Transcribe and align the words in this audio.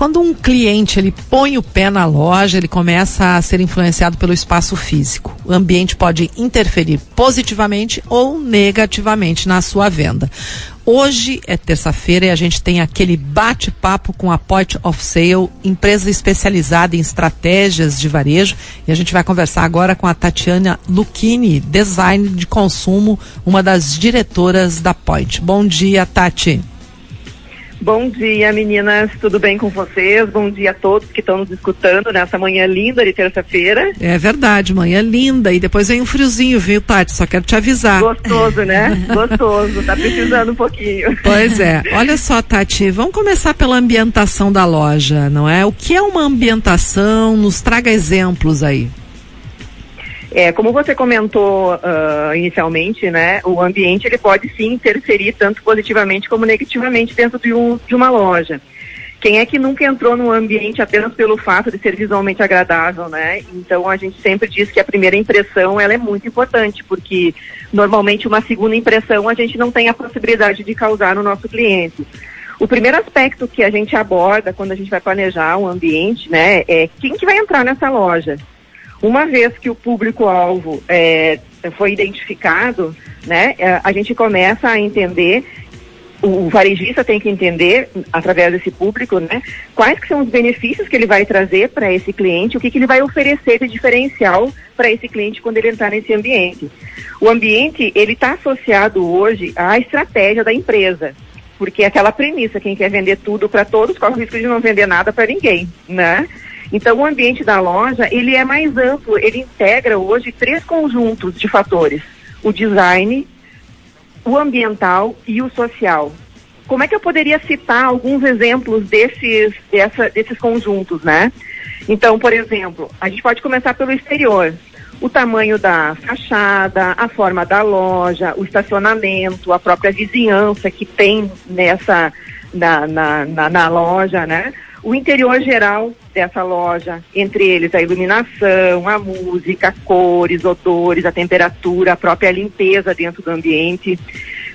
quando 0.00 0.18
um 0.18 0.32
cliente 0.32 0.98
ele 0.98 1.12
põe 1.28 1.58
o 1.58 1.62
pé 1.62 1.90
na 1.90 2.06
loja, 2.06 2.56
ele 2.56 2.66
começa 2.66 3.36
a 3.36 3.42
ser 3.42 3.60
influenciado 3.60 4.16
pelo 4.16 4.32
espaço 4.32 4.74
físico. 4.74 5.36
O 5.44 5.52
ambiente 5.52 5.94
pode 5.94 6.30
interferir 6.38 6.98
positivamente 7.14 8.02
ou 8.08 8.40
negativamente 8.40 9.46
na 9.46 9.60
sua 9.60 9.90
venda. 9.90 10.30
Hoje 10.86 11.42
é 11.46 11.54
terça-feira 11.54 12.24
e 12.24 12.30
a 12.30 12.34
gente 12.34 12.62
tem 12.62 12.80
aquele 12.80 13.14
bate-papo 13.14 14.14
com 14.14 14.32
a 14.32 14.38
Point 14.38 14.78
of 14.82 15.04
Sale, 15.04 15.50
empresa 15.62 16.08
especializada 16.08 16.96
em 16.96 17.00
estratégias 17.00 18.00
de 18.00 18.08
varejo. 18.08 18.56
E 18.88 18.90
a 18.90 18.94
gente 18.94 19.12
vai 19.12 19.22
conversar 19.22 19.64
agora 19.64 19.94
com 19.94 20.06
a 20.06 20.14
Tatiana 20.14 20.80
Lucchini, 20.88 21.60
design 21.60 22.26
de 22.30 22.46
consumo, 22.46 23.18
uma 23.44 23.62
das 23.62 23.98
diretoras 23.98 24.80
da 24.80 24.94
Point. 24.94 25.42
Bom 25.42 25.66
dia, 25.66 26.06
Tati. 26.06 26.69
Bom 27.80 28.10
dia, 28.10 28.52
meninas. 28.52 29.10
Tudo 29.20 29.38
bem 29.38 29.56
com 29.56 29.70
vocês? 29.70 30.28
Bom 30.28 30.50
dia 30.50 30.72
a 30.72 30.74
todos 30.74 31.10
que 31.10 31.20
estão 31.20 31.38
nos 31.38 31.50
escutando 31.50 32.12
nessa 32.12 32.36
manhã 32.36 32.66
linda 32.66 33.02
de 33.04 33.12
terça-feira. 33.12 33.92
É 33.98 34.18
verdade, 34.18 34.74
manhã 34.74 35.00
linda. 35.00 35.50
E 35.52 35.58
depois 35.58 35.88
vem 35.88 36.02
um 36.02 36.06
friozinho, 36.06 36.60
viu, 36.60 36.80
Tati? 36.80 37.12
Só 37.12 37.26
quero 37.26 37.44
te 37.44 37.56
avisar. 37.56 38.00
Gostoso, 38.00 38.62
né? 38.64 38.90
Gostoso. 39.12 39.82
Tá 39.82 39.96
precisando 39.96 40.52
um 40.52 40.54
pouquinho. 40.54 41.16
Pois 41.22 41.58
é. 41.58 41.82
Olha 41.94 42.18
só, 42.18 42.42
Tati, 42.42 42.90
vamos 42.90 43.12
começar 43.12 43.54
pela 43.54 43.76
ambientação 43.76 44.52
da 44.52 44.66
loja, 44.66 45.30
não 45.30 45.48
é? 45.48 45.64
O 45.64 45.72
que 45.72 45.94
é 45.94 46.02
uma 46.02 46.22
ambientação? 46.22 47.36
Nos 47.36 47.62
traga 47.62 47.90
exemplos 47.90 48.62
aí. 48.62 48.88
É, 50.32 50.52
como 50.52 50.72
você 50.72 50.94
comentou 50.94 51.74
uh, 51.74 52.34
inicialmente, 52.36 53.10
né, 53.10 53.40
o 53.44 53.60
ambiente 53.60 54.06
ele 54.06 54.16
pode 54.16 54.48
sim 54.54 54.74
interferir 54.74 55.32
tanto 55.32 55.62
positivamente 55.62 56.28
como 56.28 56.46
negativamente 56.46 57.14
dentro 57.14 57.38
de, 57.38 57.52
um, 57.52 57.78
de 57.86 57.94
uma 57.94 58.10
loja. 58.10 58.60
Quem 59.20 59.38
é 59.38 59.44
que 59.44 59.58
nunca 59.58 59.84
entrou 59.84 60.16
num 60.16 60.32
ambiente 60.32 60.80
apenas 60.80 61.12
pelo 61.12 61.36
fato 61.36 61.70
de 61.70 61.78
ser 61.78 61.94
visualmente 61.94 62.42
agradável, 62.42 63.06
né? 63.08 63.40
Então 63.52 63.86
a 63.86 63.94
gente 63.94 64.18
sempre 64.22 64.48
diz 64.48 64.70
que 64.70 64.80
a 64.80 64.84
primeira 64.84 65.14
impressão 65.14 65.78
ela 65.78 65.92
é 65.92 65.98
muito 65.98 66.26
importante, 66.26 66.82
porque 66.84 67.34
normalmente 67.70 68.26
uma 68.26 68.40
segunda 68.40 68.74
impressão 68.74 69.28
a 69.28 69.34
gente 69.34 69.58
não 69.58 69.70
tem 69.70 69.88
a 69.88 69.94
possibilidade 69.94 70.64
de 70.64 70.74
causar 70.74 71.14
no 71.14 71.22
nosso 71.22 71.46
cliente. 71.48 72.06
O 72.58 72.66
primeiro 72.66 72.96
aspecto 72.96 73.46
que 73.46 73.62
a 73.62 73.70
gente 73.70 73.94
aborda 73.94 74.54
quando 74.54 74.72
a 74.72 74.76
gente 74.76 74.90
vai 74.90 75.00
planejar 75.00 75.58
um 75.58 75.66
ambiente, 75.66 76.30
né, 76.30 76.64
é 76.66 76.88
quem 76.98 77.14
que 77.14 77.26
vai 77.26 77.36
entrar 77.36 77.64
nessa 77.64 77.90
loja. 77.90 78.38
Uma 79.02 79.26
vez 79.26 79.56
que 79.58 79.70
o 79.70 79.74
público-alvo 79.74 80.82
é, 80.88 81.40
foi 81.76 81.92
identificado, 81.92 82.94
né, 83.26 83.54
é, 83.58 83.80
a 83.82 83.92
gente 83.92 84.14
começa 84.14 84.68
a 84.68 84.78
entender 84.78 85.44
o 86.22 86.50
varejista 86.50 87.02
tem 87.02 87.18
que 87.18 87.28
entender, 87.28 87.88
através 88.12 88.52
desse 88.52 88.70
público, 88.70 89.18
né, 89.18 89.42
quais 89.74 89.98
que 89.98 90.08
são 90.08 90.20
os 90.20 90.28
benefícios 90.28 90.86
que 90.86 90.94
ele 90.94 91.06
vai 91.06 91.24
trazer 91.24 91.70
para 91.70 91.92
esse 91.92 92.12
cliente, 92.12 92.56
o 92.56 92.60
que, 92.60 92.70
que 92.70 92.78
ele 92.78 92.86
vai 92.86 93.00
oferecer 93.00 93.58
de 93.58 93.68
diferencial 93.68 94.52
para 94.76 94.90
esse 94.90 95.08
cliente 95.08 95.40
quando 95.40 95.56
ele 95.56 95.70
entrar 95.70 95.90
nesse 95.90 96.12
ambiente. 96.12 96.70
O 97.20 97.28
ambiente, 97.28 97.90
ele 97.94 98.12
está 98.12 98.32
associado 98.32 99.06
hoje 99.10 99.52
à 99.56 99.78
estratégia 99.78 100.44
da 100.44 100.52
empresa, 100.52 101.14
porque 101.58 101.82
é 101.82 101.86
aquela 101.86 102.12
premissa, 102.12 102.60
quem 102.60 102.76
quer 102.76 102.90
vender 102.90 103.16
tudo 103.16 103.48
para 103.48 103.64
todos, 103.64 103.98
corre 103.98 104.14
o 104.14 104.18
risco 104.18 104.36
de 104.36 104.46
não 104.46 104.60
vender 104.60 104.86
nada 104.86 105.12
para 105.12 105.26
ninguém, 105.26 105.68
né? 105.88 106.28
Então, 106.72 106.98
o 106.98 107.06
ambiente 107.06 107.42
da 107.42 107.60
loja, 107.60 108.08
ele 108.12 108.34
é 108.34 108.44
mais 108.44 108.76
amplo, 108.76 109.18
ele 109.18 109.40
integra 109.40 109.98
hoje 109.98 110.30
três 110.32 110.62
conjuntos 110.64 111.34
de 111.34 111.48
fatores. 111.48 112.02
O 112.42 112.52
design, 112.52 113.26
o 114.24 114.36
ambiental 114.36 115.16
e 115.26 115.42
o 115.42 115.50
social. 115.50 116.12
Como 116.66 116.84
é 116.84 116.88
que 116.88 116.94
eu 116.94 117.00
poderia 117.00 117.40
citar 117.40 117.84
alguns 117.84 118.22
exemplos 118.22 118.88
desses, 118.88 119.54
dessa, 119.72 120.08
desses 120.08 120.38
conjuntos, 120.38 121.02
né? 121.02 121.32
Então, 121.88 122.18
por 122.18 122.32
exemplo, 122.32 122.88
a 123.00 123.08
gente 123.08 123.22
pode 123.22 123.42
começar 123.42 123.74
pelo 123.74 123.90
exterior. 123.90 124.54
O 125.00 125.08
tamanho 125.08 125.58
da 125.58 125.96
fachada, 125.96 126.94
a 126.96 127.08
forma 127.08 127.44
da 127.44 127.62
loja, 127.62 128.34
o 128.36 128.44
estacionamento, 128.44 129.52
a 129.52 129.58
própria 129.58 129.90
vizinhança 129.90 130.70
que 130.70 130.84
tem 130.84 131.32
nessa, 131.46 132.12
na, 132.54 132.86
na, 132.86 133.24
na, 133.24 133.50
na 133.50 133.68
loja, 133.68 134.26
né? 134.26 134.52
O 134.82 134.94
interior 134.94 135.40
geral 135.42 135.92
dessa 136.14 136.42
loja, 136.42 137.02
entre 137.14 137.46
eles 137.46 137.74
a 137.74 137.82
iluminação, 137.82 138.88
a 138.88 138.98
música, 138.98 139.74
cores, 139.84 140.44
odores, 140.44 141.04
a 141.04 141.12
temperatura, 141.12 141.92
a 141.92 141.96
própria 141.96 142.30
limpeza 142.30 142.94
dentro 142.94 143.22
do 143.22 143.30
ambiente. 143.30 143.98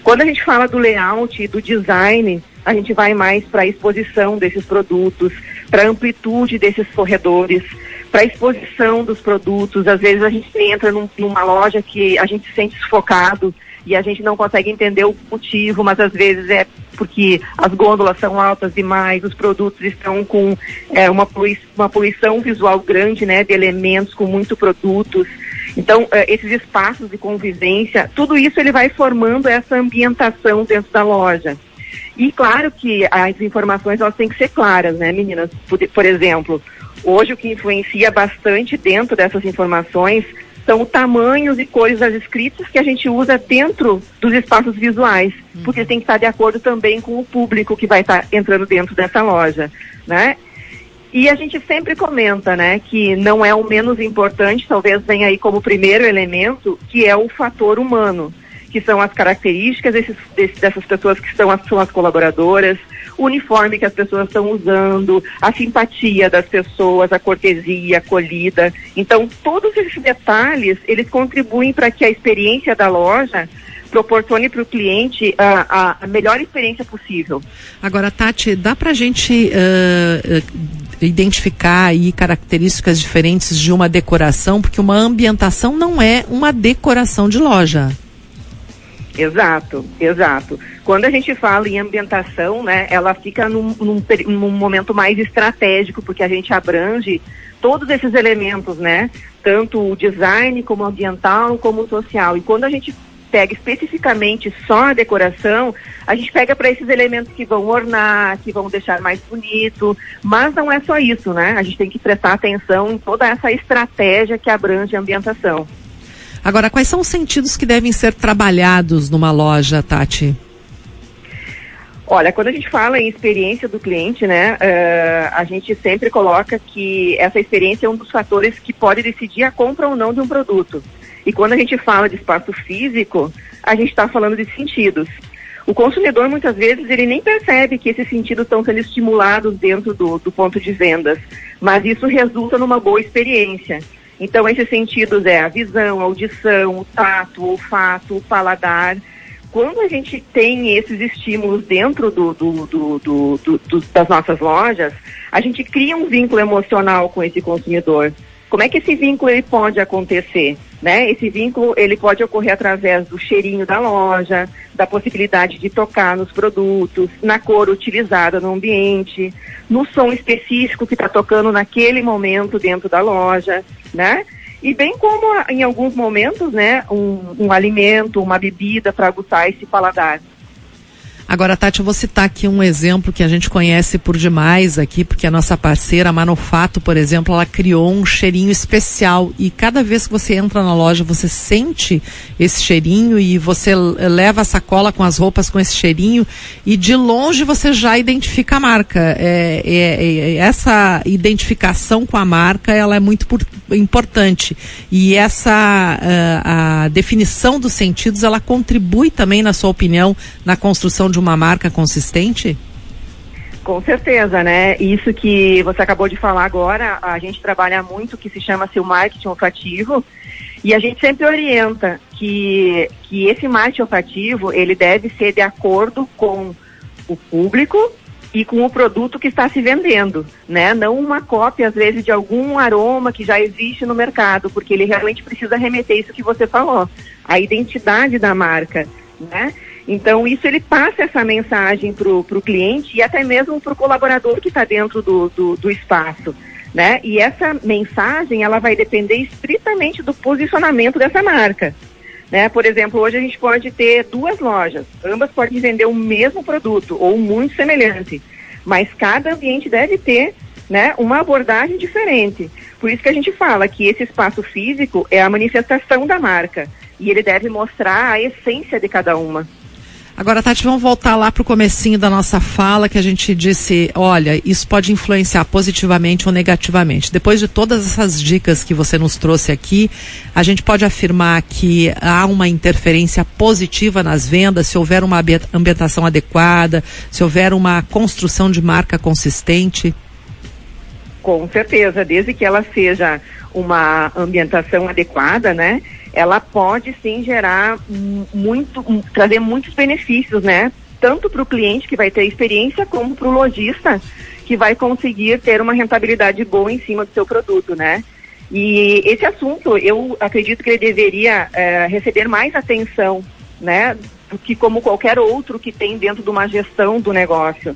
Quando 0.04 0.22
a 0.22 0.26
gente 0.26 0.44
fala 0.44 0.68
do 0.68 0.78
layout 0.78 1.42
e 1.42 1.48
do 1.48 1.62
design, 1.62 2.42
a 2.66 2.74
gente 2.74 2.94
vai 2.94 3.14
mais 3.14 3.46
para 3.46 3.62
a 3.62 3.68
exposição 3.68 4.38
desses 4.38 4.66
produtos, 4.66 5.32
para 5.70 5.84
a 5.84 5.88
amplitude 5.88 6.58
desses 6.58 6.88
corredores, 6.90 7.64
para 8.12 8.22
a 8.22 8.26
exposição 8.26 9.04
dos 9.04 9.20
produtos. 9.20 9.88
Às 9.88 10.00
vezes 10.00 10.24
a 10.24 10.30
gente 10.30 10.50
entra 10.58 10.92
num, 10.92 11.08
numa 11.18 11.44
loja 11.44 11.82
que 11.82 12.18
a 12.18 12.26
gente 12.26 12.48
se 12.48 12.54
sente 12.56 12.80
sufocado 12.80 13.54
e 13.86 13.96
a 13.96 14.02
gente 14.02 14.24
não 14.24 14.36
consegue 14.36 14.72
entender 14.72 15.06
o 15.06 15.16
motivo, 15.30 15.84
mas 15.84 16.00
às 16.00 16.12
vezes 16.12 16.50
é 16.50 16.66
porque 16.96 17.42
as 17.58 17.74
gôndolas 17.74 18.20
são 18.20 18.40
altas 18.40 18.74
demais, 18.74 19.24
os 19.24 19.34
produtos 19.34 19.82
estão 19.82 20.24
com 20.24 20.58
é, 20.92 21.10
uma, 21.10 21.26
poluição, 21.26 21.70
uma 21.76 21.90
poluição 21.90 22.42
visual 22.42 22.80
grande, 22.80 23.26
né, 23.26 23.44
de 23.44 23.54
elementos 23.54 24.14
com 24.14 24.26
muito 24.26 24.56
produtos. 24.56 25.28
Então, 25.78 26.08
é, 26.12 26.32
esses 26.34 26.52
espaços 26.52 27.10
de 27.10 27.18
convivência, 27.18 28.10
tudo 28.16 28.38
isso 28.38 28.60
ele 28.60 28.72
vai 28.72 28.90
formando 28.90 29.48
essa 29.48 29.76
ambientação 29.76 30.64
dentro 30.64 30.92
da 30.92 31.04
loja. 31.04 31.58
E 32.18 32.32
claro 32.32 32.72
que 32.72 33.06
as 33.12 33.40
informações 33.42 34.00
elas 34.00 34.16
têm 34.16 34.30
que 34.30 34.38
ser 34.38 34.50
claras, 34.50 34.98
né, 34.98 35.12
meninas? 35.12 35.50
Por, 35.68 35.78
por 35.90 36.06
exemplo, 36.06 36.62
hoje 37.04 37.34
o 37.34 37.38
que 37.38 37.52
influencia 37.52 38.10
bastante 38.10 38.78
dentro 38.78 39.16
dessas 39.16 39.44
informações 39.44 40.26
são 40.66 40.84
tamanhos 40.84 41.60
e 41.60 41.66
cores 41.66 42.00
das 42.00 42.14
escritas 42.14 42.68
que 42.68 42.80
a 42.80 42.84
gente 42.84 43.08
usa 43.08 43.38
dentro 43.38 44.02
dos 44.20 44.34
espaços 44.34 44.76
visuais, 44.76 45.34
uhum. 45.54 45.64
porque 45.64 45.86
tem 45.86 46.00
que 46.00 46.04
estar 46.04 46.18
de 46.18 46.26
acordo 46.26 46.60
também 46.60 47.00
com 47.00 47.20
o 47.20 47.26
público 47.26 47.78
que 47.78 47.86
vai 47.86 48.02
estar 48.02 48.28
entrando 48.32 48.66
dentro 48.66 48.96
dessa 48.96 49.22
loja, 49.22 49.72
né? 50.08 50.38
E 51.14 51.30
a 51.30 51.36
gente 51.36 51.62
sempre 51.62 51.96
comenta, 51.96 52.58
né, 52.58 52.78
que 52.78 53.16
não 53.16 53.46
é 53.46 53.56
o 53.56 53.64
menos 53.64 54.02
importante, 54.02 54.68
talvez 54.68 55.02
venha 55.02 55.28
aí 55.28 55.38
como 55.38 55.62
primeiro 55.62 56.04
elemento, 56.04 56.78
que 56.90 57.06
é 57.06 57.16
o 57.16 57.30
fator 57.30 57.80
humano, 57.80 58.34
que 58.70 58.82
são 58.82 59.00
as 59.00 59.14
características 59.14 59.94
desses, 59.94 60.18
dessas 60.60 60.84
pessoas 60.84 61.18
que 61.18 61.34
são 61.34 61.50
as, 61.50 61.64
são 61.68 61.80
as 61.80 61.90
colaboradoras, 61.90 62.78
o 63.18 63.26
uniforme 63.26 63.80
que 63.80 63.86
as 63.86 63.94
pessoas 63.94 64.28
estão 64.28 64.52
usando, 64.52 65.24
a 65.42 65.52
simpatia 65.52 66.30
das 66.30 66.46
pessoas, 66.46 67.12
a 67.12 67.20
cortesia, 67.20 67.98
a 67.98 68.00
acolhida. 68.00 68.74
Então, 68.96 69.28
todos 69.44 69.76
esses 69.76 70.02
detalhes, 70.02 70.78
eles 70.88 71.10
contribuem 71.10 71.74
para 71.74 71.92
que 71.92 72.06
a 72.06 72.10
experiência 72.10 72.76
da 72.76 72.88
loja 72.88 73.48
proporcione 73.90 74.50
para 74.50 74.62
o 74.62 74.66
cliente 74.66 75.34
a, 75.38 75.98
a, 76.02 76.08
melhor 76.08 76.42
experiência 76.42 76.84
possível. 76.84 77.42
Agora, 77.82 78.12
Tati, 78.12 78.56
dá 78.56 78.76
para 78.76 78.92
a 78.92 78.94
gente 78.94 79.50
uh, 79.50 80.44
identificar 81.02 81.86
aí 81.86 82.12
características 82.12 83.00
diferentes 83.00 83.58
de 83.58 83.72
uma 83.72 83.88
decoração, 83.88 84.62
porque 84.62 84.82
uma 84.82 84.96
ambientação 84.96 85.78
não 85.78 86.02
é 86.02 86.26
uma 86.30 86.52
decoração 86.52 87.30
de 87.30 87.38
loja. 87.38 87.90
Exato, 89.18 89.86
exato. 90.00 90.60
Quando 90.84 91.06
a 91.06 91.10
gente 91.10 91.34
fala 91.36 91.68
em 91.68 91.80
ambientação, 91.80 92.64
né, 92.64 92.88
ela 92.90 93.14
fica 93.14 93.48
num, 93.48 93.76
num, 93.80 94.04
num, 94.28 94.52
momento 94.52 94.94
mais 94.94 95.18
estratégico, 95.18 96.02
porque 96.02 96.24
a 96.24 96.28
gente 96.28 96.54
abrange 96.54 97.22
todos 97.62 97.90
esses 97.90 98.14
elementos, 98.14 98.78
né? 98.78 99.10
Tanto 99.42 99.92
o 99.92 99.96
design, 99.96 100.62
como 100.64 100.84
ambiental, 100.84 101.58
como 101.58 101.84
o 101.84 101.88
social. 101.88 102.38
E 102.38 102.42
quando 102.42 102.66
a 102.66 102.70
gente 102.70 102.94
pega 103.32 103.54
especificamente 103.54 104.54
só 104.66 104.86
a 104.86 104.94
decoração, 104.94 105.74
a 106.06 106.16
gente 106.16 106.32
pega 106.32 106.56
para 106.56 106.70
esses 106.70 106.88
elementos 106.88 107.34
que 107.34 107.44
vão 107.44 107.66
ornar, 107.66 108.38
que 108.38 108.52
vão 108.52 108.70
deixar 108.70 109.02
mais 109.02 109.20
bonito, 109.30 109.98
mas 110.24 110.54
não 110.54 110.72
é 110.72 110.80
só 110.80 110.98
isso, 110.98 111.34
né? 111.34 111.54
A 111.58 111.64
gente 111.64 111.78
tem 111.78 111.90
que 111.90 112.00
prestar 112.00 112.34
atenção 112.34 112.92
em 112.92 112.98
toda 112.98 113.28
essa 113.28 113.52
estratégia 113.52 114.38
que 114.38 114.50
abrange 114.50 114.96
a 114.96 115.00
ambientação. 115.00 115.68
Agora, 116.46 116.70
quais 116.70 116.88
são 116.88 117.00
os 117.00 117.08
sentidos 117.08 117.58
que 117.58 117.66
devem 117.66 117.92
ser 117.92 118.14
trabalhados 118.14 119.10
numa 119.10 119.32
loja, 119.32 119.82
Tati? 119.82 120.36
Olha, 122.06 122.32
quando 122.32 122.50
a 122.50 122.52
gente 122.52 122.70
fala 122.70 123.00
em 123.00 123.10
experiência 123.10 123.68
do 123.68 123.80
cliente, 123.80 124.28
né, 124.28 124.54
uh, 124.54 125.34
a 125.34 125.44
gente 125.44 125.74
sempre 125.74 126.12
coloca 126.12 126.60
que 126.60 127.18
essa 127.18 127.40
experiência 127.40 127.88
é 127.88 127.90
um 127.90 127.96
dos 127.96 128.12
fatores 128.12 128.60
que 128.60 128.72
pode 128.72 129.02
decidir 129.02 129.42
a 129.42 129.50
compra 129.50 129.88
ou 129.88 129.96
não 129.96 130.14
de 130.14 130.22
um 130.22 130.28
produto. 130.28 130.84
E 131.26 131.34
quando 131.34 131.54
a 131.54 131.58
gente 131.58 131.80
fala 131.80 132.08
de 132.08 132.14
espaço 132.14 132.54
físico, 132.54 133.34
a 133.64 133.74
gente 133.74 133.90
está 133.90 134.08
falando 134.08 134.38
de 134.38 134.46
sentidos. 134.56 135.10
O 135.66 135.74
consumidor, 135.74 136.30
muitas 136.30 136.56
vezes, 136.56 136.88
ele 136.88 137.08
nem 137.08 137.24
percebe 137.24 137.80
que 137.80 137.90
esses 137.90 138.08
sentidos 138.08 138.44
estão 138.44 138.64
sendo 138.64 138.78
estimulados 138.78 139.58
dentro 139.58 139.96
do, 139.96 140.20
do 140.20 140.32
ponto 140.32 140.60
de 140.60 140.72
vendas, 140.72 141.18
mas 141.60 141.84
isso 141.84 142.06
resulta 142.06 142.56
numa 142.60 142.80
boa 142.80 143.02
experiência. 143.02 143.80
Então, 144.20 144.48
esses 144.48 144.70
sentidos 144.70 145.26
é 145.26 145.42
a 145.42 145.48
visão, 145.48 146.00
a 146.00 146.04
audição, 146.04 146.80
o 146.80 146.86
tato, 146.86 147.42
o 147.42 147.50
olfato, 147.52 148.18
o 148.18 148.22
paladar. 148.22 148.98
quando 149.52 149.82
a 149.82 149.88
gente 149.88 150.22
tem 150.34 150.78
esses 150.78 151.00
estímulos 151.00 151.66
dentro 151.66 152.12
do, 152.12 152.34
do, 152.34 152.66
do, 152.66 153.40
das 153.94 154.08
nossas 154.08 154.40
lojas, 154.40 154.94
a 155.32 155.42
gente 155.42 155.64
cria 155.64 155.96
um 155.96 156.08
vínculo 156.08 156.40
emocional 156.42 157.10
com 157.10 157.24
esse 157.24 157.42
consumidor. 157.42 158.14
Como 158.50 158.64
é 158.64 158.70
que 158.70 158.78
esse 158.78 158.96
vínculo 158.96 159.32
ele 159.32 159.42
pode 159.42 159.80
acontecer? 159.80 160.58
Né? 160.82 161.10
Esse 161.10 161.30
vínculo 161.30 161.74
ele 161.78 161.98
pode 161.98 162.24
ocorrer 162.24 162.54
através 162.54 163.08
do 163.08 163.18
cheirinho 163.18 163.66
da 163.66 163.80
loja, 163.80 164.48
da 164.74 164.86
possibilidade 164.86 165.58
de 165.58 165.70
tocar 165.70 166.16
nos 166.16 166.32
produtos, 166.32 167.10
na 167.24 167.40
cor 167.40 167.70
utilizada 167.70 168.40
no 168.40 168.54
ambiente, 168.54 169.34
no 169.70 169.86
som 169.86 170.12
específico 170.12 170.86
que 170.86 170.94
está 170.94 171.10
tocando 171.10 171.52
naquele 171.52 172.02
momento 172.02 172.60
dentro 172.60 172.88
da 172.88 173.02
loja, 173.02 173.64
né? 173.94 174.26
E 174.62 174.74
bem 174.74 174.98
como 174.98 175.44
em 175.50 175.64
alguns 175.64 175.96
momentos, 175.96 176.52
né, 176.52 176.84
um, 176.90 177.36
um 177.38 177.52
alimento, 177.52 178.22
uma 178.22 178.40
bebida 178.40 178.92
para 178.92 179.08
aguçar 179.08 179.50
esse 179.50 179.66
paladar. 179.66 180.20
Agora, 181.36 181.58
Tati, 181.58 181.80
eu 181.80 181.86
vou 181.86 181.94
citar 181.94 182.24
aqui 182.24 182.48
um 182.48 182.62
exemplo 182.64 183.12
que 183.12 183.22
a 183.22 183.28
gente 183.28 183.50
conhece 183.50 183.98
por 183.98 184.16
demais 184.16 184.80
aqui, 184.80 185.04
porque 185.04 185.28
a 185.28 185.32
nossa 185.32 185.58
parceira, 185.58 186.10
a 186.10 186.14
Manufato, 186.14 186.80
por 186.80 186.96
exemplo, 186.96 187.34
ela 187.34 187.46
criou 187.46 187.92
um 187.92 188.06
cheirinho 188.06 188.50
especial. 188.50 189.34
E 189.38 189.50
cada 189.50 189.84
vez 189.84 190.08
que 190.08 190.14
você 190.14 190.36
entra 190.36 190.64
na 190.64 190.74
loja, 190.74 191.04
você 191.04 191.28
sente 191.28 192.02
esse 192.40 192.62
cheirinho 192.62 193.20
e 193.20 193.38
você 193.38 193.76
leva 193.76 194.42
a 194.42 194.46
sacola 194.46 194.94
com 194.94 195.04
as 195.04 195.18
roupas 195.18 195.50
com 195.50 195.60
esse 195.60 195.76
cheirinho. 195.76 196.26
E 196.66 196.78
de 196.78 196.96
longe 196.96 197.44
você 197.44 197.74
já 197.74 197.98
identifica 197.98 198.56
a 198.56 198.60
marca. 198.62 199.00
É, 199.20 199.62
é, 199.66 200.06
é, 200.06 200.36
essa 200.36 201.02
identificação 201.06 202.06
com 202.06 202.16
a 202.16 202.24
marca, 202.24 202.72
ela 202.72 202.96
é 202.96 203.00
muito 203.02 203.28
por, 203.28 203.42
importante. 203.72 204.56
E 204.90 205.16
essa 205.16 206.00
uh, 206.02 206.42
a 206.46 206.88
definição 206.88 207.60
dos 207.60 207.74
sentidos, 207.74 208.24
ela 208.24 208.40
contribui 208.40 209.12
também, 209.12 209.44
na 209.44 209.52
sua 209.52 209.70
opinião, 209.70 210.16
na 210.46 210.56
construção 210.56 211.10
de 211.10 211.16
de 211.16 211.20
uma 211.26 211.36
marca 211.36 211.70
consistente? 211.72 212.58
Com 213.64 213.82
certeza, 213.82 214.44
né? 214.44 214.78
Isso 214.78 215.12
que 215.12 215.64
você 215.64 215.82
acabou 215.82 216.08
de 216.08 216.16
falar 216.16 216.46
agora, 216.46 217.00
a 217.02 217.18
gente 217.18 217.42
trabalha 217.42 217.82
muito 217.82 218.16
que 218.16 218.30
se 218.30 218.40
chama-se 218.40 218.80
o 218.80 218.86
marketing 218.86 219.28
olfativo 219.28 220.06
e 220.64 220.72
a 220.72 220.78
gente 220.78 221.02
sempre 221.02 221.26
orienta 221.26 222.00
que, 222.12 222.88
que 223.04 223.26
esse 223.28 223.48
marketing 223.48 223.82
olfativo 223.82 224.54
ele 224.54 224.76
deve 224.76 225.10
ser 225.18 225.34
de 225.34 225.42
acordo 225.42 226.08
com 226.16 226.54
o 227.08 227.16
público 227.16 227.92
e 228.36 228.44
com 228.44 228.66
o 228.66 228.70
produto 228.70 229.18
que 229.18 229.30
está 229.30 229.50
se 229.50 229.62
vendendo, 229.62 230.26
né? 230.48 230.74
Não 230.74 231.00
uma 231.00 231.22
cópia, 231.22 231.70
às 231.70 231.74
vezes, 231.74 232.04
de 232.04 232.12
algum 232.12 232.60
aroma 232.60 233.14
que 233.14 233.24
já 233.24 233.40
existe 233.40 233.86
no 233.86 233.96
mercado, 233.96 234.50
porque 234.50 234.74
ele 234.74 234.84
realmente 234.84 235.24
precisa 235.24 235.56
remeter 235.56 235.98
isso 235.98 236.14
que 236.14 236.22
você 236.22 236.46
falou, 236.46 236.90
a 237.24 237.40
identidade 237.40 238.20
da 238.20 238.36
marca, 238.36 238.86
né? 239.20 239.54
Então, 239.88 240.28
isso 240.28 240.48
ele 240.48 240.60
passa 240.60 241.04
essa 241.04 241.24
mensagem 241.24 241.94
para 241.94 242.10
o 242.10 242.42
cliente 242.42 242.98
e 242.98 243.02
até 243.02 243.24
mesmo 243.24 243.62
para 243.62 243.74
o 243.74 243.76
colaborador 243.76 244.42
que 244.42 244.48
está 244.48 244.64
dentro 244.66 245.02
do, 245.02 245.30
do, 245.30 245.56
do 245.56 245.70
espaço. 245.70 246.36
Né? 246.74 247.00
E 247.04 247.20
essa 247.20 247.54
mensagem 247.64 248.44
ela 248.44 248.60
vai 248.60 248.76
depender 248.76 249.16
estritamente 249.16 250.02
do 250.02 250.14
posicionamento 250.14 250.98
dessa 250.98 251.22
marca. 251.22 251.74
Né? 252.32 252.50
Por 252.50 252.66
exemplo, 252.66 253.00
hoje 253.00 253.18
a 253.18 253.22
gente 253.22 253.38
pode 253.38 253.72
ter 253.72 254.04
duas 254.06 254.40
lojas, 254.40 254.86
ambas 255.04 255.32
podem 255.32 255.60
vender 255.60 255.86
o 255.86 255.94
mesmo 255.94 256.44
produto 256.44 256.98
ou 257.00 257.18
muito 257.18 257.56
semelhante, 257.56 258.22
mas 258.66 258.92
cada 258.94 259.34
ambiente 259.34 259.70
deve 259.70 259.98
ter 259.98 260.34
né, 260.70 260.96
uma 260.98 261.20
abordagem 261.20 261.78
diferente. 261.78 262.50
Por 262.80 262.90
isso 262.90 263.04
que 263.04 263.10
a 263.10 263.14
gente 263.14 263.32
fala 263.32 263.68
que 263.68 263.88
esse 263.88 264.04
espaço 264.04 264.42
físico 264.42 265.08
é 265.12 265.22
a 265.22 265.30
manifestação 265.30 266.08
da 266.08 266.20
marca 266.20 266.68
e 267.00 267.10
ele 267.10 267.22
deve 267.22 267.48
mostrar 267.50 268.12
a 268.12 268.22
essência 268.22 268.80
de 268.80 268.90
cada 268.90 269.16
uma. 269.16 269.48
Agora, 270.18 270.42
Tati, 270.42 270.64
vamos 270.64 270.82
voltar 270.82 271.18
lá 271.18 271.30
para 271.30 271.42
o 271.42 271.46
comecinho 271.46 272.00
da 272.00 272.10
nossa 272.10 272.40
fala, 272.40 272.88
que 272.88 272.98
a 272.98 273.02
gente 273.02 273.36
disse, 273.36 273.92
olha, 273.94 274.42
isso 274.46 274.66
pode 274.66 274.94
influenciar 274.94 275.44
positivamente 275.44 276.26
ou 276.26 276.32
negativamente. 276.34 277.12
Depois 277.12 277.38
de 277.38 277.50
todas 277.50 277.86
essas 277.86 278.22
dicas 278.22 278.64
que 278.64 278.74
você 278.74 278.98
nos 278.98 279.18
trouxe 279.18 279.52
aqui, 279.52 279.92
a 280.34 280.42
gente 280.42 280.64
pode 280.64 280.86
afirmar 280.86 281.42
que 281.42 281.94
há 282.00 282.26
uma 282.26 282.48
interferência 282.48 283.26
positiva 283.26 284.02
nas 284.02 284.26
vendas, 284.26 284.68
se 284.68 284.78
houver 284.78 285.04
uma 285.04 285.22
ambientação 285.54 286.06
adequada, 286.06 286.82
se 287.12 287.22
houver 287.22 287.52
uma 287.52 287.82
construção 287.82 288.50
de 288.50 288.62
marca 288.62 288.98
consistente? 288.98 289.94
Com 291.22 291.46
certeza, 291.50 292.06
desde 292.06 292.34
que 292.34 292.46
ela 292.46 292.64
seja 292.74 293.20
uma 293.54 294.14
ambientação 294.16 294.88
adequada, 294.88 295.54
né? 295.54 295.82
Ela 296.16 296.40
pode 296.40 296.96
sim 297.04 297.24
gerar 297.24 297.78
muito, 298.34 298.84
trazer 299.14 299.40
muitos 299.40 299.74
benefícios, 299.74 300.42
né? 300.42 300.72
Tanto 301.00 301.30
para 301.30 301.42
o 301.42 301.46
cliente 301.46 301.88
que 301.88 301.98
vai 301.98 302.10
ter 302.10 302.24
experiência, 302.24 302.86
como 302.86 303.16
para 303.16 303.28
o 303.28 303.32
lojista 303.32 304.02
que 304.46 304.56
vai 304.56 304.76
conseguir 304.76 305.40
ter 305.40 305.60
uma 305.60 305.74
rentabilidade 305.74 306.44
boa 306.46 306.72
em 306.72 306.80
cima 306.80 307.04
do 307.04 307.14
seu 307.14 307.26
produto, 307.26 307.76
né? 307.76 308.04
E 308.50 309.02
esse 309.06 309.26
assunto, 309.26 309.78
eu 309.78 310.16
acredito 310.20 310.64
que 310.64 310.70
ele 310.70 310.78
deveria 310.78 311.50
é, 311.52 311.88
receber 311.88 312.28
mais 312.28 312.56
atenção, 312.56 313.24
né? 313.60 313.98
Do 314.30 314.38
que 314.38 314.56
como 314.56 314.82
qualquer 314.82 315.20
outro 315.20 315.60
que 315.60 315.72
tem 315.72 315.98
dentro 315.98 316.24
de 316.24 316.30
uma 316.30 316.48
gestão 316.48 317.02
do 317.02 317.12
negócio. 317.12 317.76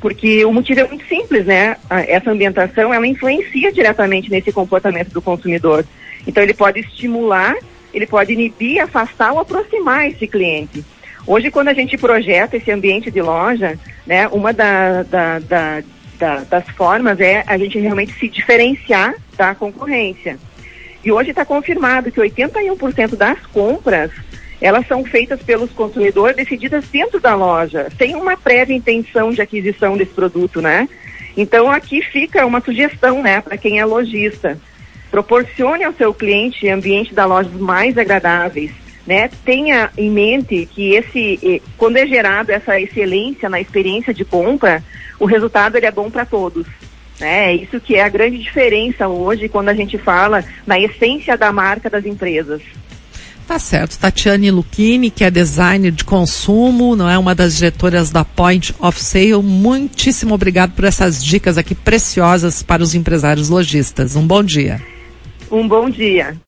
Porque 0.00 0.44
o 0.44 0.52
motivo 0.52 0.80
é 0.80 0.88
muito 0.88 1.06
simples, 1.06 1.46
né? 1.46 1.76
Essa 1.88 2.32
ambientação, 2.32 2.92
ela 2.92 3.06
influencia 3.06 3.70
diretamente 3.70 4.30
nesse 4.30 4.50
comportamento 4.50 5.12
do 5.12 5.22
consumidor. 5.22 5.84
Então, 6.26 6.42
ele 6.42 6.54
pode 6.54 6.80
estimular 6.80 7.54
ele 7.96 8.06
pode 8.06 8.34
inibir, 8.34 8.82
afastar 8.82 9.32
ou 9.32 9.40
aproximar 9.40 10.06
esse 10.06 10.26
cliente. 10.26 10.84
Hoje, 11.26 11.50
quando 11.50 11.68
a 11.68 11.74
gente 11.74 11.96
projeta 11.96 12.58
esse 12.58 12.70
ambiente 12.70 13.10
de 13.10 13.22
loja, 13.22 13.78
né, 14.06 14.28
uma 14.28 14.52
da, 14.52 15.02
da, 15.02 15.38
da, 15.38 16.44
das 16.44 16.68
formas 16.76 17.18
é 17.18 17.42
a 17.46 17.56
gente 17.56 17.78
realmente 17.78 18.12
se 18.12 18.28
diferenciar 18.28 19.14
da 19.36 19.54
concorrência. 19.54 20.38
E 21.02 21.10
hoje 21.10 21.30
está 21.30 21.44
confirmado 21.44 22.12
que 22.12 22.20
81% 22.20 23.16
das 23.16 23.38
compras 23.46 24.10
elas 24.60 24.86
são 24.86 25.04
feitas 25.04 25.42
pelos 25.42 25.70
consumidores 25.70 26.36
decididas 26.36 26.86
dentro 26.88 27.18
da 27.20 27.34
loja, 27.34 27.88
sem 27.98 28.14
uma 28.14 28.36
prévia 28.36 28.76
intenção 28.76 29.30
de 29.30 29.40
aquisição 29.40 29.96
desse 29.96 30.12
produto, 30.12 30.62
né? 30.62 30.88
Então 31.36 31.70
aqui 31.70 32.02
fica 32.02 32.46
uma 32.46 32.60
sugestão, 32.60 33.22
né, 33.22 33.40
para 33.40 33.56
quem 33.56 33.78
é 33.78 33.84
lojista 33.84 34.58
proporcione 35.10 35.84
ao 35.84 35.92
seu 35.92 36.12
cliente 36.12 36.68
ambiente 36.68 37.14
da 37.14 37.24
loja 37.24 37.50
mais 37.58 37.96
agradáveis, 37.96 38.70
né? 39.06 39.30
Tenha 39.44 39.90
em 39.96 40.10
mente 40.10 40.66
que 40.66 40.94
esse, 40.94 41.62
quando 41.76 41.96
é 41.96 42.06
gerado 42.06 42.50
essa 42.50 42.80
excelência 42.80 43.48
na 43.48 43.60
experiência 43.60 44.12
de 44.12 44.24
compra, 44.24 44.82
o 45.18 45.26
resultado 45.26 45.76
ele 45.76 45.86
é 45.86 45.92
bom 45.92 46.10
para 46.10 46.24
todos. 46.24 46.66
Né? 47.20 47.52
É 47.52 47.54
isso 47.54 47.80
que 47.80 47.94
é 47.94 48.02
a 48.02 48.08
grande 48.08 48.38
diferença 48.38 49.08
hoje 49.08 49.48
quando 49.48 49.68
a 49.68 49.74
gente 49.74 49.96
fala 49.96 50.44
na 50.66 50.78
essência 50.78 51.36
da 51.36 51.52
marca 51.52 51.88
das 51.88 52.04
empresas. 52.04 52.60
Tá 53.46 53.60
certo. 53.60 53.96
Tatiane 53.96 54.50
Luchini, 54.50 55.08
que 55.08 55.22
é 55.22 55.30
designer 55.30 55.92
de 55.92 56.04
consumo, 56.04 56.96
não 56.96 57.08
é 57.08 57.16
uma 57.16 57.32
das 57.32 57.56
diretoras 57.56 58.10
da 58.10 58.24
Point 58.24 58.74
of 58.80 59.00
Sale. 59.00 59.40
Muitíssimo 59.40 60.34
obrigado 60.34 60.72
por 60.72 60.84
essas 60.84 61.24
dicas 61.24 61.56
aqui 61.56 61.72
preciosas 61.72 62.60
para 62.62 62.82
os 62.82 62.94
empresários 62.94 63.48
lojistas. 63.48 64.16
Um 64.16 64.26
bom 64.26 64.42
dia. 64.42 64.80
Um 65.50 65.68
bom 65.68 65.88
dia. 65.88 66.36